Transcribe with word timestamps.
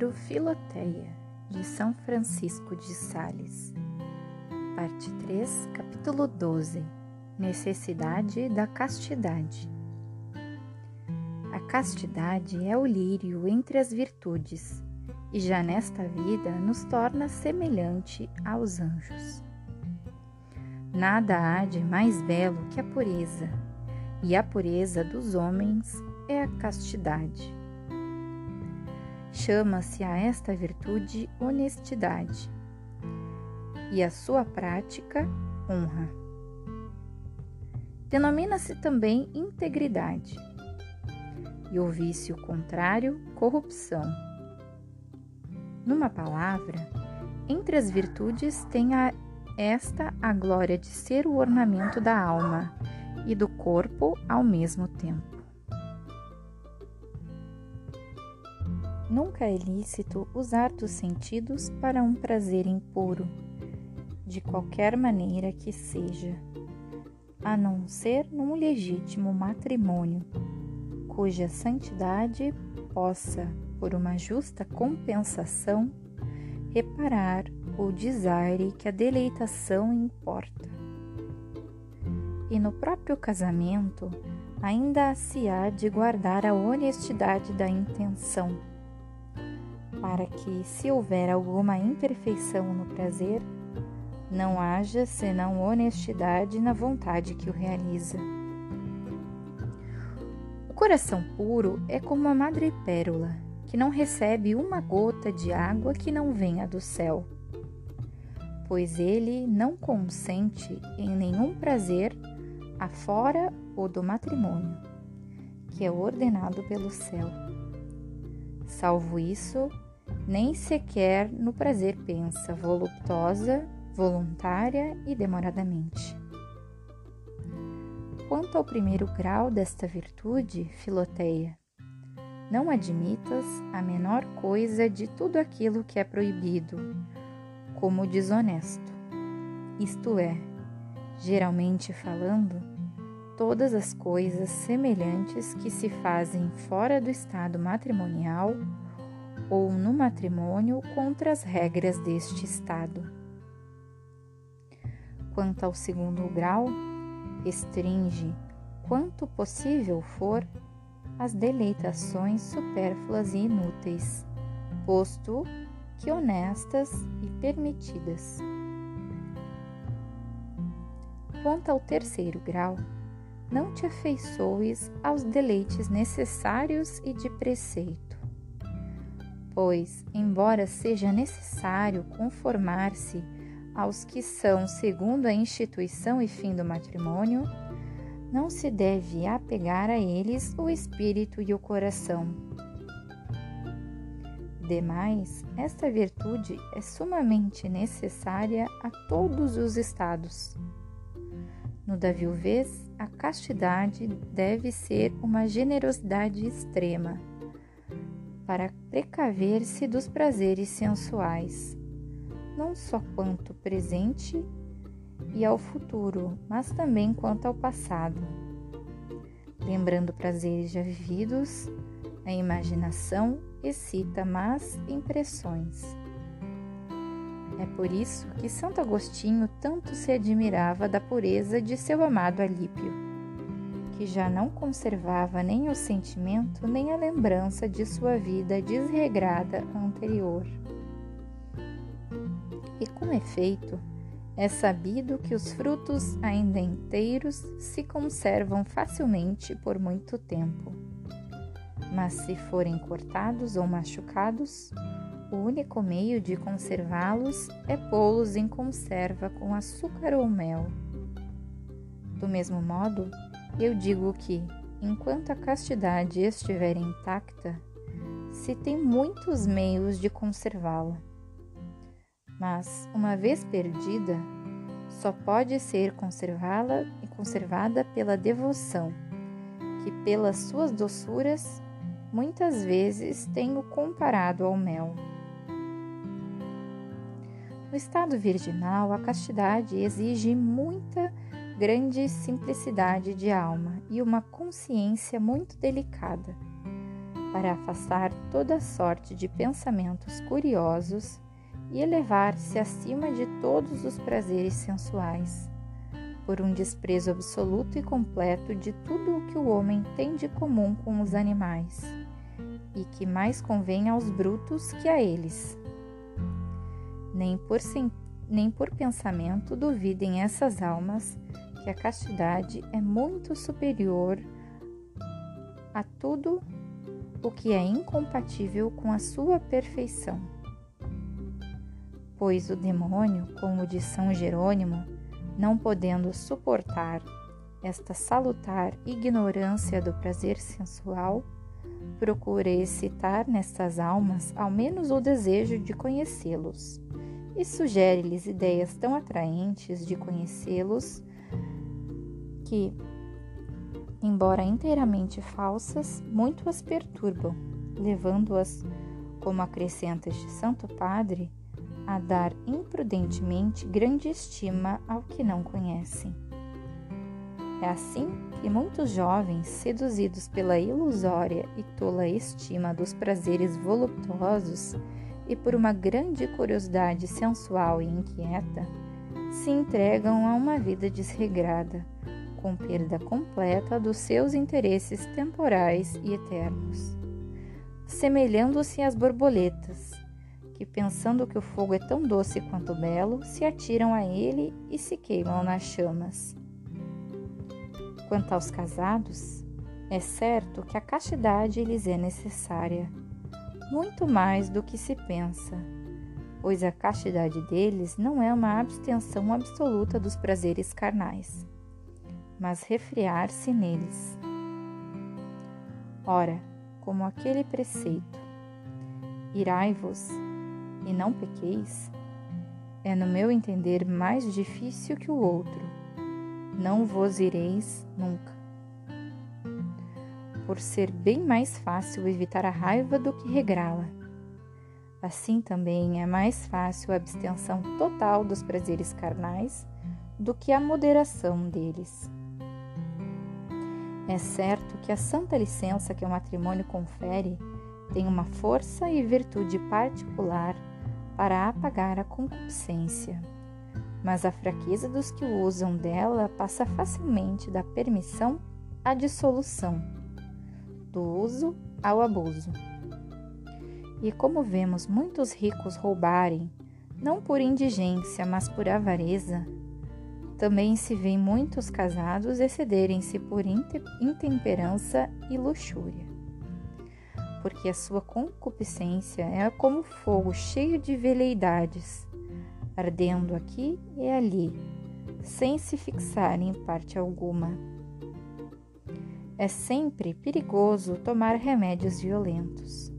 livro 0.00 0.12
Filoteia, 0.12 1.14
de 1.50 1.62
São 1.62 1.92
Francisco 1.92 2.74
de 2.74 2.94
Sales. 2.94 3.74
Parte 4.74 5.12
3, 5.26 5.68
capítulo 5.74 6.26
12 6.26 6.82
Necessidade 7.38 8.48
da 8.48 8.66
castidade. 8.66 9.68
A 11.52 11.60
castidade 11.60 12.66
é 12.66 12.74
o 12.78 12.86
lírio 12.86 13.46
entre 13.46 13.76
as 13.76 13.92
virtudes 13.92 14.82
e 15.34 15.38
já 15.38 15.62
nesta 15.62 16.08
vida 16.08 16.50
nos 16.50 16.82
torna 16.84 17.28
semelhante 17.28 18.30
aos 18.42 18.80
anjos. 18.80 19.44
Nada 20.94 21.36
há 21.36 21.66
de 21.66 21.84
mais 21.84 22.22
belo 22.22 22.66
que 22.70 22.80
a 22.80 22.84
pureza, 22.84 23.50
e 24.22 24.34
a 24.34 24.42
pureza 24.42 25.04
dos 25.04 25.34
homens 25.34 25.92
é 26.26 26.42
a 26.42 26.48
castidade. 26.48 27.59
Chama-se 29.32 30.02
a 30.02 30.16
esta 30.16 30.54
virtude 30.54 31.28
honestidade 31.38 32.50
e 33.92 34.02
a 34.02 34.10
sua 34.10 34.44
prática 34.44 35.28
honra. 35.68 36.08
Denomina-se 38.08 38.74
também 38.74 39.30
integridade 39.32 40.36
e 41.70 41.78
o 41.78 41.88
vício 41.88 42.36
contrário, 42.42 43.20
corrupção. 43.36 44.02
Numa 45.86 46.10
palavra, 46.10 46.78
entre 47.48 47.76
as 47.76 47.90
virtudes 47.90 48.64
tem 48.64 48.94
a, 48.94 49.12
esta 49.56 50.12
a 50.20 50.32
glória 50.32 50.76
de 50.76 50.88
ser 50.88 51.26
o 51.26 51.36
ornamento 51.36 52.00
da 52.00 52.18
alma 52.18 52.74
e 53.26 53.34
do 53.34 53.48
corpo 53.48 54.18
ao 54.28 54.42
mesmo 54.42 54.88
tempo. 54.88 55.39
Nunca 59.10 59.44
é 59.44 59.56
lícito 59.56 60.28
usar 60.32 60.70
dos 60.70 60.92
sentidos 60.92 61.68
para 61.80 62.00
um 62.00 62.14
prazer 62.14 62.64
impuro, 62.64 63.26
de 64.24 64.40
qualquer 64.40 64.96
maneira 64.96 65.50
que 65.50 65.72
seja, 65.72 66.32
a 67.42 67.56
não 67.56 67.88
ser 67.88 68.24
num 68.30 68.54
legítimo 68.54 69.34
matrimônio, 69.34 70.24
cuja 71.08 71.48
santidade 71.48 72.54
possa, 72.94 73.52
por 73.80 73.96
uma 73.96 74.16
justa 74.16 74.64
compensação, 74.64 75.90
reparar 76.72 77.46
o 77.76 77.90
desaire 77.90 78.70
que 78.78 78.86
a 78.86 78.92
deleitação 78.92 79.92
importa. 79.92 80.70
E 82.48 82.60
no 82.60 82.70
próprio 82.70 83.16
casamento, 83.16 84.08
ainda 84.62 85.16
se 85.16 85.48
há 85.48 85.68
de 85.68 85.90
guardar 85.90 86.46
a 86.46 86.54
honestidade 86.54 87.52
da 87.54 87.68
intenção 87.68 88.69
para 90.00 90.26
que, 90.26 90.62
se 90.64 90.90
houver 90.90 91.30
alguma 91.30 91.78
imperfeição 91.78 92.72
no 92.72 92.86
prazer, 92.86 93.42
não 94.30 94.60
haja 94.60 95.04
senão 95.04 95.60
honestidade 95.60 96.58
na 96.60 96.72
vontade 96.72 97.34
que 97.34 97.50
o 97.50 97.52
realiza. 97.52 98.18
O 100.68 100.74
coração 100.74 101.22
puro 101.36 101.82
é 101.88 102.00
como 102.00 102.28
a 102.28 102.34
madrepérola, 102.34 103.36
que 103.66 103.76
não 103.76 103.90
recebe 103.90 104.54
uma 104.54 104.80
gota 104.80 105.32
de 105.32 105.52
água 105.52 105.92
que 105.92 106.10
não 106.10 106.32
venha 106.32 106.66
do 106.66 106.80
céu, 106.80 107.26
pois 108.66 108.98
ele 108.98 109.46
não 109.46 109.76
consente 109.76 110.80
em 110.96 111.08
nenhum 111.08 111.54
prazer 111.54 112.16
afora 112.78 113.52
o 113.76 113.88
do 113.88 114.02
matrimônio, 114.02 114.76
que 115.68 115.84
é 115.84 115.90
ordenado 115.90 116.62
pelo 116.62 116.90
céu. 116.90 117.28
Salvo 118.66 119.18
isso, 119.18 119.68
nem 120.30 120.54
sequer 120.54 121.28
no 121.28 121.52
prazer 121.52 121.96
pensa, 122.06 122.54
voluptuosa, 122.54 123.66
voluntária 123.92 124.96
e 125.04 125.12
demoradamente. 125.12 126.16
Quanto 128.28 128.56
ao 128.56 128.62
primeiro 128.62 129.06
grau 129.06 129.50
desta 129.50 129.88
virtude, 129.88 130.66
Filoteia, 130.66 131.58
não 132.48 132.70
admitas 132.70 133.44
a 133.72 133.82
menor 133.82 134.24
coisa 134.36 134.88
de 134.88 135.08
tudo 135.08 135.36
aquilo 135.36 135.82
que 135.82 135.98
é 135.98 136.04
proibido, 136.04 136.78
como 137.80 138.06
desonesto. 138.06 138.92
Isto 139.80 140.16
é, 140.16 140.36
geralmente 141.18 141.92
falando, 141.92 142.54
todas 143.36 143.74
as 143.74 143.92
coisas 143.92 144.48
semelhantes 144.48 145.54
que 145.54 145.70
se 145.70 145.88
fazem 145.88 146.48
fora 146.68 147.00
do 147.00 147.10
estado 147.10 147.58
matrimonial 147.58 148.54
ou 149.50 149.72
no 149.72 149.92
matrimônio 149.92 150.80
contra 150.94 151.32
as 151.32 151.42
regras 151.42 151.98
deste 151.98 152.44
Estado. 152.44 153.02
Quanto 155.34 155.64
ao 155.64 155.74
segundo 155.74 156.32
grau, 156.32 156.66
restringe, 157.44 158.32
quanto 158.86 159.26
possível 159.26 160.00
for, 160.00 160.46
as 161.18 161.34
deleitações 161.34 162.40
supérfluas 162.40 163.34
e 163.34 163.38
inúteis, 163.38 164.24
posto 164.86 165.42
que 165.98 166.10
honestas 166.10 166.90
e 167.22 167.28
permitidas. 167.40 168.38
Quanto 171.42 171.70
ao 171.70 171.80
terceiro 171.80 172.40
grau, 172.40 172.76
não 173.50 173.74
te 173.74 173.84
afeiçoes 173.84 174.90
aos 175.02 175.24
deleites 175.24 175.88
necessários 175.88 177.00
e 177.04 177.12
de 177.12 177.28
preceito 177.30 178.09
pois, 179.54 180.04
embora 180.14 180.66
seja 180.66 181.12
necessário 181.12 182.04
conformar-se 182.16 183.22
aos 183.74 184.04
que 184.04 184.22
são 184.22 184.66
segundo 184.66 185.26
a 185.26 185.32
instituição 185.32 186.20
e 186.20 186.28
fim 186.28 186.54
do 186.54 186.64
matrimônio, 186.64 187.44
não 188.32 188.48
se 188.48 188.70
deve 188.70 189.26
apegar 189.26 189.90
a 189.90 189.98
eles 189.98 190.54
o 190.56 190.68
espírito 190.68 191.42
e 191.42 191.52
o 191.52 191.58
coração. 191.58 192.28
Demais, 194.66 195.44
esta 195.56 195.90
virtude 195.90 196.56
é 196.74 196.80
sumamente 196.80 197.68
necessária 197.68 198.66
a 198.82 198.90
todos 199.08 199.56
os 199.56 199.76
estados. 199.76 200.56
No 201.84 201.96
da 201.96 202.12
viuvez, 202.12 202.88
a 202.96 203.08
castidade 203.08 204.06
deve 204.06 204.70
ser 204.70 205.12
uma 205.20 205.48
generosidade 205.48 206.46
extrema 206.46 207.29
para 208.50 208.68
precaver-se 208.90 209.86
dos 209.86 210.08
prazeres 210.08 210.68
sensuais, 210.70 211.78
não 212.58 212.74
só 212.74 213.00
quanto 213.14 213.54
presente 213.54 214.44
e 215.32 215.44
ao 215.44 215.56
futuro, 215.56 216.36
mas 216.48 216.72
também 216.72 217.14
quanto 217.14 217.46
ao 217.46 217.54
passado. 217.54 218.20
Lembrando 219.64 220.12
prazeres 220.12 220.72
já 220.72 220.82
vividos, 220.82 221.70
a 222.26 222.32
imaginação 222.32 223.38
excita 223.62 224.24
más 224.24 224.80
impressões. 224.88 225.84
É 227.56 227.66
por 227.76 227.92
isso 227.92 228.26
que 228.40 228.48
Santo 228.48 228.80
Agostinho 228.80 229.48
tanto 229.60 229.94
se 229.94 230.10
admirava 230.10 230.88
da 230.88 231.00
pureza 231.00 231.62
de 231.62 231.76
seu 231.76 232.02
amado 232.02 232.40
Alípio 232.40 233.09
que 234.00 234.06
já 234.06 234.30
não 234.30 234.48
conservava 234.48 235.42
nem 235.42 235.68
o 235.68 235.74
sentimento 235.74 236.66
nem 236.66 236.90
a 236.90 236.96
lembrança 236.96 237.68
de 237.68 237.84
sua 237.84 238.16
vida 238.16 238.62
desregrada 238.62 239.62
anterior. 239.76 240.42
E 242.80 242.86
com 242.86 243.12
efeito, 243.12 243.78
é 244.38 244.48
sabido 244.48 245.18
que 245.18 245.34
os 245.34 245.52
frutos 245.52 246.16
ainda 246.22 246.58
inteiros 246.58 247.44
se 247.58 247.82
conservam 247.82 248.64
facilmente 248.64 249.54
por 249.54 249.78
muito 249.78 250.16
tempo. 250.16 250.72
Mas 251.94 252.14
se 252.14 252.34
forem 252.34 252.78
cortados 252.78 253.54
ou 253.54 253.66
machucados, 253.66 254.70
o 255.30 255.36
único 255.36 255.82
meio 255.82 256.22
de 256.22 256.38
conservá-los 256.38 257.50
é 257.68 257.76
pô-los 257.76 258.34
em 258.34 258.48
conserva 258.48 259.28
com 259.28 259.54
açúcar 259.54 260.14
ou 260.14 260.26
mel. 260.26 260.68
Do 262.18 262.26
mesmo 262.26 262.62
modo, 262.62 263.10
eu 263.58 263.74
digo 263.74 264.12
que, 264.12 264.42
enquanto 264.80 265.30
a 265.30 265.36
castidade 265.36 266.20
estiver 266.20 266.76
intacta, 266.76 267.60
se 268.32 268.54
tem 268.54 268.82
muitos 268.82 269.46
meios 269.46 270.00
de 270.00 270.08
conservá-la. 270.08 270.96
Mas, 272.38 272.88
uma 272.94 273.16
vez 273.16 273.44
perdida, 273.44 274.16
só 274.88 275.12
pode 275.12 275.58
ser 275.60 275.92
conservá-la 275.92 276.82
e 277.02 277.06
conservada 277.08 277.84
pela 277.84 278.16
devoção, 278.16 278.92
que 279.82 279.90
pelas 280.04 280.36
suas 280.36 280.70
doçuras 280.72 281.62
muitas 282.12 282.64
vezes 282.64 283.26
tenho 283.32 283.62
comparado 283.62 284.44
ao 284.44 284.56
mel. 284.56 284.94
No 287.70 287.76
estado 287.76 288.18
virginal, 288.18 288.92
a 288.92 288.98
castidade 288.98 289.76
exige 289.76 290.34
muita 290.34 291.12
grande 291.60 292.08
simplicidade 292.08 293.12
de 293.12 293.30
alma 293.30 293.82
e 293.90 294.00
uma 294.00 294.22
consciência 294.22 295.20
muito 295.20 295.58
delicada, 295.58 296.34
para 297.34 297.52
afastar 297.52 298.10
toda 298.30 298.58
sorte 298.58 299.14
de 299.14 299.28
pensamentos 299.28 300.22
curiosos 300.22 301.20
e 301.70 301.82
elevar-se 301.82 302.58
acima 302.58 303.12
de 303.12 303.26
todos 303.42 303.84
os 303.84 303.98
prazeres 303.98 304.54
sensuais, 304.54 305.50
por 306.24 306.40
um 306.40 306.54
desprezo 306.54 307.10
absoluto 307.10 307.76
e 307.76 307.82
completo 307.82 308.54
de 308.54 308.72
tudo 308.86 309.18
o 309.18 309.26
que 309.26 309.36
o 309.36 309.46
homem 309.46 309.84
tem 309.96 310.16
de 310.16 310.30
comum 310.30 310.74
com 310.76 311.02
os 311.02 311.14
animais, 311.14 311.84
e 312.74 312.86
que 312.86 313.04
mais 313.04 313.42
convém 313.42 313.90
aos 313.90 314.08
brutos 314.08 314.72
que 314.72 314.88
a 314.88 314.98
eles. 314.98 315.58
Nem 317.14 317.36
por, 317.36 317.58
nem 318.30 318.50
por 318.50 318.74
pensamento 318.74 319.54
duvidem 319.54 320.22
essas 320.22 320.62
almas 320.62 321.18
que 321.62 321.70
a 321.70 321.74
castidade 321.74 322.62
é 322.72 322.80
muito 322.80 323.34
superior 323.36 324.18
a 325.74 325.82
tudo 325.98 326.42
o 327.22 327.30
que 327.30 327.52
é 327.52 327.62
incompatível 327.62 328.70
com 328.70 328.90
a 328.92 328.98
sua 328.98 329.38
perfeição. 329.38 330.20
Pois 332.16 332.50
o 332.50 332.56
demônio, 332.56 333.26
como 333.40 333.66
de 333.66 333.80
São 333.80 334.12
Jerônimo, 334.12 334.84
não 335.38 335.56
podendo 335.56 336.12
suportar 336.12 337.02
esta 337.62 337.94
salutar 337.94 338.74
ignorância 338.86 339.80
do 339.80 339.92
prazer 339.94 340.38
sensual, 340.38 341.22
procura 341.98 342.48
excitar 342.48 343.28
nestas 343.28 343.78
almas 343.78 344.32
ao 344.36 344.50
menos 344.50 344.90
o 344.90 345.00
desejo 345.00 345.58
de 345.58 345.72
conhecê-los 345.72 346.80
e 347.36 347.44
sugere-lhes 347.44 348.26
ideias 348.26 348.74
tão 348.74 348.94
atraentes 348.94 349.86
de 349.86 349.96
conhecê-los 349.96 351.02
que, 352.50 352.72
embora 354.02 354.42
inteiramente 354.42 355.22
falsas, 355.22 356.02
muito 356.10 356.48
as 356.48 356.60
perturbam, 356.60 357.32
levando-as, 357.76 358.64
como 359.20 359.40
acrescenta 359.40 360.08
este 360.08 360.28
Santo 360.28 360.66
Padre, 360.66 361.30
a 361.86 362.00
dar 362.00 362.32
imprudentemente 362.48 363.64
grande 363.64 364.08
estima 364.08 364.80
ao 364.88 365.04
que 365.04 365.22
não 365.22 365.44
conhecem. 365.44 366.12
É 367.62 367.68
assim 367.68 368.08
que 368.40 368.50
muitos 368.50 368.90
jovens, 368.90 369.46
seduzidos 369.46 370.26
pela 370.26 370.58
ilusória 370.58 371.48
e 371.56 371.62
tola 371.76 372.08
estima 372.08 372.74
dos 372.74 372.92
prazeres 372.92 373.56
voluptuosos 373.58 374.74
e 375.28 375.36
por 375.36 375.54
uma 375.54 375.72
grande 375.72 376.26
curiosidade 376.26 377.06
sensual 377.06 377.80
e 377.80 377.86
inquieta, 377.86 378.66
se 379.30 379.50
entregam 379.50 380.26
a 380.26 380.34
uma 380.34 380.58
vida 380.58 380.90
desregrada, 380.90 381.86
com 382.40 382.56
perda 382.56 382.98
completa 382.98 383.78
dos 383.78 383.96
seus 383.96 384.34
interesses 384.34 385.06
temporais 385.14 385.94
e 386.02 386.14
eternos. 386.14 386.96
Semelhando-se 387.86 388.82
às 388.82 388.94
borboletas, 388.94 389.92
que, 390.54 390.64
pensando 390.64 391.26
que 391.26 391.38
o 391.38 391.42
fogo 391.42 391.74
é 391.74 391.78
tão 391.78 392.02
doce 392.02 392.40
quanto 392.40 392.74
belo, 392.74 393.22
se 393.24 393.44
atiram 393.44 393.92
a 393.92 394.04
ele 394.04 394.54
e 394.70 394.78
se 394.78 394.96
queimam 394.96 395.42
nas 395.42 395.62
chamas. 395.62 396.36
Quanto 398.08 398.32
aos 398.32 398.50
casados, 398.50 399.44
é 399.90 400.00
certo 400.00 400.62
que 400.62 400.76
a 400.76 400.80
castidade 400.80 401.64
lhes 401.64 401.86
é 401.86 401.96
necessária, 401.96 402.90
muito 403.70 404.06
mais 404.06 404.48
do 404.48 404.62
que 404.62 404.76
se 404.78 404.96
pensa, 405.06 405.56
pois 406.40 406.62
a 406.62 406.72
castidade 406.72 407.40
deles 407.48 407.96
não 407.96 408.22
é 408.22 408.32
uma 408.32 408.58
abstenção 408.60 409.32
absoluta 409.32 409.98
dos 409.98 410.16
prazeres 410.16 410.72
carnais 410.72 411.49
mas 412.40 412.62
refriar-se 412.62 413.52
neles. 413.52 414.18
Ora, 416.06 416.40
como 416.80 417.04
aquele 417.04 417.44
preceito, 417.44 418.18
irai-vos 419.34 420.08
e 420.86 420.92
não 420.94 421.12
pequeis, 421.12 421.90
é 422.82 422.94
no 422.94 423.06
meu 423.06 423.30
entender 423.30 423.84
mais 423.84 424.34
difícil 424.34 424.96
que 424.96 425.10
o 425.10 425.16
outro. 425.16 425.60
Não 426.58 426.86
vos 426.86 427.20
ireis 427.20 427.86
nunca. 427.96 428.32
Por 430.46 430.58
ser 430.58 430.90
bem 430.90 431.20
mais 431.22 431.58
fácil 431.58 432.08
evitar 432.08 432.46
a 432.46 432.50
raiva 432.50 432.98
do 432.98 433.12
que 433.12 433.30
regrá-la. 433.30 433.86
Assim 435.02 435.40
também 435.40 436.02
é 436.02 436.06
mais 436.06 436.46
fácil 436.46 436.92
a 436.92 436.96
abstenção 436.96 437.62
total 437.78 438.24
dos 438.24 438.42
prazeres 438.42 438.94
carnais 438.94 439.66
do 440.18 440.34
que 440.34 440.52
a 440.52 440.60
moderação 440.60 441.48
deles. 441.48 442.10
É 444.10 444.18
certo 444.18 444.76
que 444.78 444.90
a 444.90 444.96
santa 444.96 445.38
licença 445.38 445.94
que 445.94 446.04
o 446.04 446.08
matrimônio 446.08 446.64
confere 446.64 447.38
tem 447.94 448.08
uma 448.08 448.24
força 448.24 448.90
e 448.90 449.04
virtude 449.04 449.56
particular 449.70 450.56
para 451.16 451.48
apagar 451.48 451.96
a 451.96 452.02
concupiscência, 452.02 453.22
mas 454.02 454.24
a 454.24 454.32
fraqueza 454.32 454.88
dos 454.88 455.12
que 455.12 455.24
usam 455.24 455.76
dela 455.76 456.28
passa 456.28 456.66
facilmente 456.66 457.52
da 457.52 457.62
permissão 457.62 458.40
à 458.84 458.94
dissolução, 458.94 459.80
do 460.90 461.02
uso 461.02 461.54
ao 461.80 462.02
abuso. 462.02 462.50
E 464.02 464.10
como 464.10 464.42
vemos 464.42 464.88
muitos 464.88 465.32
ricos 465.32 465.76
roubarem, 465.76 466.50
não 467.00 467.22
por 467.22 467.40
indigência, 467.40 468.26
mas 468.26 468.48
por 468.48 468.68
avareza, 468.68 469.46
também 470.40 470.74
se 470.74 470.94
vê 470.94 471.18
muitos 471.18 471.68
casados 471.68 472.40
excederem-se 472.40 473.18
por 473.18 473.44
intemperança 473.46 475.10
e 475.30 475.36
luxúria, 475.36 476.06
porque 477.42 477.68
a 477.68 477.74
sua 477.74 478.00
concupiscência 478.00 479.22
é 479.22 479.50
como 479.50 479.82
fogo 479.82 480.32
cheio 480.32 480.78
de 480.78 480.96
veleidades, 480.96 482.08
ardendo 482.74 483.36
aqui 483.36 483.78
e 483.98 484.08
ali, 484.08 484.50
sem 485.22 485.58
se 485.58 485.76
fixar 485.76 486.40
em 486.40 486.54
parte 486.64 486.98
alguma. 486.98 487.52
É 489.36 489.46
sempre 489.46 490.14
perigoso 490.14 490.96
tomar 490.96 491.34
remédios 491.34 492.00
violentos. 492.00 492.90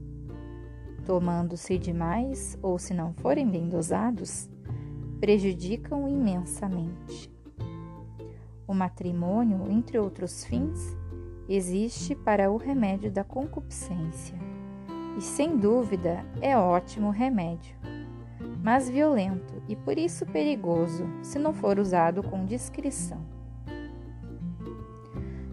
Tomando-se 1.07 1.79
demais, 1.79 2.55
ou 2.61 2.77
se 2.77 2.93
não 2.93 3.15
forem 3.15 3.49
bem 3.49 3.67
dosados, 3.67 4.47
prejudicam 5.19 6.07
imensamente. 6.07 7.30
O 8.71 8.73
matrimônio, 8.73 9.69
entre 9.69 9.99
outros 9.99 10.45
fins, 10.45 10.97
existe 11.49 12.15
para 12.15 12.49
o 12.49 12.55
remédio 12.55 13.11
da 13.11 13.21
concupiscência 13.21 14.33
e, 15.17 15.21
sem 15.21 15.57
dúvida, 15.57 16.25
é 16.39 16.57
ótimo 16.57 17.09
remédio, 17.09 17.75
mas 18.63 18.89
violento 18.89 19.61
e 19.67 19.75
por 19.75 19.97
isso 19.97 20.25
perigoso 20.25 21.05
se 21.21 21.37
não 21.37 21.51
for 21.53 21.79
usado 21.79 22.23
com 22.23 22.45
discrição. 22.45 23.19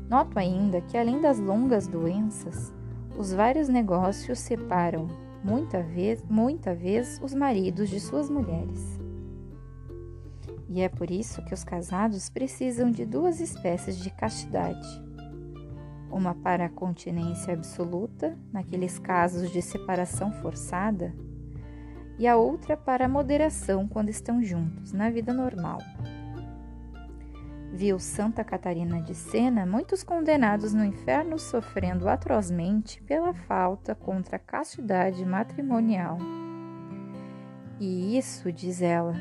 Noto 0.09 0.39
ainda 0.39 0.81
que, 0.81 0.97
além 0.97 1.21
das 1.21 1.41
longas 1.41 1.89
doenças, 1.89 2.73
os 3.19 3.35
vários 3.35 3.69
negócios 3.69 4.39
separam 4.39 5.09
muita 5.43 5.83
vez, 5.83 6.25
muita 6.31 6.73
vez 6.73 7.21
os 7.21 7.35
maridos 7.35 7.89
de 7.89 7.99
suas 7.99 8.31
mulheres. 8.31 8.98
E 10.69 10.83
é 10.83 10.89
por 10.89 11.11
isso 11.11 11.43
que 11.45 11.55
os 11.55 11.65
casados 11.65 12.29
precisam 12.29 12.91
de 12.91 13.07
duas 13.07 13.41
espécies 13.41 13.99
de 13.99 14.11
castidade: 14.11 14.87
uma 16.11 16.35
para 16.35 16.67
a 16.67 16.71
continência 16.71 17.55
absoluta, 17.55 18.37
naqueles 18.53 18.99
casos 18.99 19.51
de 19.51 19.63
separação 19.63 20.31
forçada, 20.31 21.15
e 22.19 22.27
a 22.27 22.37
outra 22.37 22.77
para 22.77 23.07
a 23.07 23.09
moderação 23.09 23.89
quando 23.89 24.11
estão 24.11 24.43
juntos, 24.43 24.93
na 24.93 25.09
vida 25.09 25.33
normal. 25.33 25.79
Viu 27.73 27.99
Santa 27.99 28.43
Catarina 28.43 29.01
de 29.01 29.15
Sena 29.15 29.65
muitos 29.65 30.03
condenados 30.03 30.73
no 30.73 30.85
inferno 30.85 31.39
sofrendo 31.39 32.09
atrozmente 32.09 33.01
pela 33.03 33.33
falta 33.33 33.95
contra 33.95 34.37
a 34.37 34.41
castidade 34.41 35.25
matrimonial. 35.25 36.19
E 37.79 38.19
isso, 38.19 38.51
diz 38.51 38.83
ela, 38.83 39.15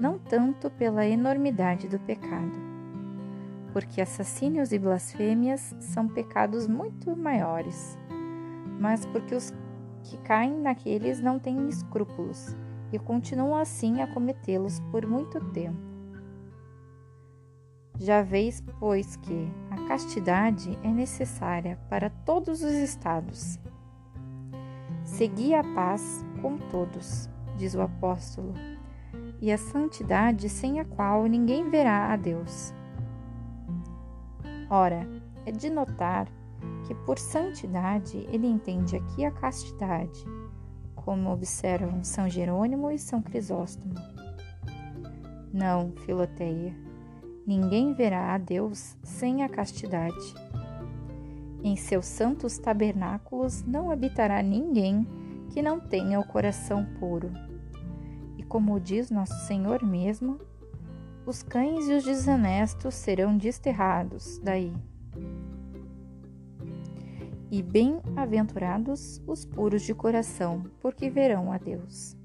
não 0.00 0.18
tanto 0.18 0.70
pela 0.70 1.06
enormidade 1.06 1.88
do 1.88 1.98
pecado, 1.98 2.52
porque 3.72 4.00
assassínios 4.00 4.72
e 4.72 4.78
blasfêmias 4.78 5.74
são 5.80 6.08
pecados 6.08 6.66
muito 6.66 7.16
maiores, 7.16 7.98
mas 8.80 9.04
porque 9.06 9.34
os 9.34 9.52
que 10.02 10.16
caem 10.18 10.60
naqueles 10.60 11.20
não 11.20 11.38
têm 11.38 11.68
escrúpulos 11.68 12.54
e 12.92 12.98
continuam 12.98 13.56
assim 13.56 14.02
a 14.02 14.06
cometê-los 14.06 14.80
por 14.90 15.06
muito 15.06 15.40
tempo. 15.52 15.78
Já 17.98 18.22
veis, 18.22 18.62
pois, 18.80 19.16
que 19.16 19.48
a 19.70 19.88
castidade 19.88 20.76
é 20.82 20.88
necessária 20.88 21.78
para 21.88 22.10
todos 22.10 22.62
os 22.62 22.72
estados. 22.72 23.58
Segui 25.04 25.54
a 25.54 25.62
paz 25.62 26.24
com 26.42 26.58
todos, 26.58 27.30
diz 27.56 27.74
o 27.74 27.80
apóstolo 27.80 28.52
e 29.40 29.52
a 29.52 29.58
santidade 29.58 30.48
sem 30.48 30.80
a 30.80 30.84
qual 30.84 31.26
ninguém 31.26 31.70
verá 31.70 32.12
a 32.12 32.16
Deus. 32.16 32.72
Ora, 34.70 35.06
é 35.46 35.52
de 35.52 35.70
notar 35.70 36.26
que 36.86 36.94
por 36.94 37.18
santidade 37.18 38.26
ele 38.30 38.46
entende 38.46 38.96
aqui 38.96 39.24
a 39.24 39.30
castidade, 39.30 40.24
como 40.94 41.30
observam 41.30 42.02
São 42.02 42.28
Jerônimo 42.28 42.90
e 42.90 42.98
São 42.98 43.20
Crisóstomo. 43.20 43.94
Não, 45.52 45.92
Filoteia, 46.04 46.74
ninguém 47.46 47.94
verá 47.94 48.34
a 48.34 48.38
Deus 48.38 48.96
sem 49.02 49.42
a 49.42 49.48
castidade. 49.48 50.34
Em 51.62 51.76
seus 51.76 52.06
santos 52.06 52.58
tabernáculos 52.58 53.62
não 53.62 53.90
habitará 53.90 54.42
ninguém 54.42 55.06
que 55.50 55.62
não 55.62 55.78
tenha 55.80 56.18
o 56.18 56.26
coração 56.26 56.84
puro. 56.98 57.30
Como 58.54 58.78
diz 58.78 59.10
nosso 59.10 59.34
Senhor 59.48 59.82
mesmo, 59.82 60.38
os 61.26 61.42
cães 61.42 61.88
e 61.88 61.94
os 61.94 62.04
desonestos 62.04 62.94
serão 62.94 63.36
desterrados 63.36 64.38
daí. 64.44 64.72
E 67.50 67.60
bem-aventurados 67.60 69.20
os 69.26 69.44
puros 69.44 69.82
de 69.82 69.92
coração, 69.92 70.70
porque 70.78 71.10
verão 71.10 71.50
a 71.50 71.58
Deus. 71.58 72.16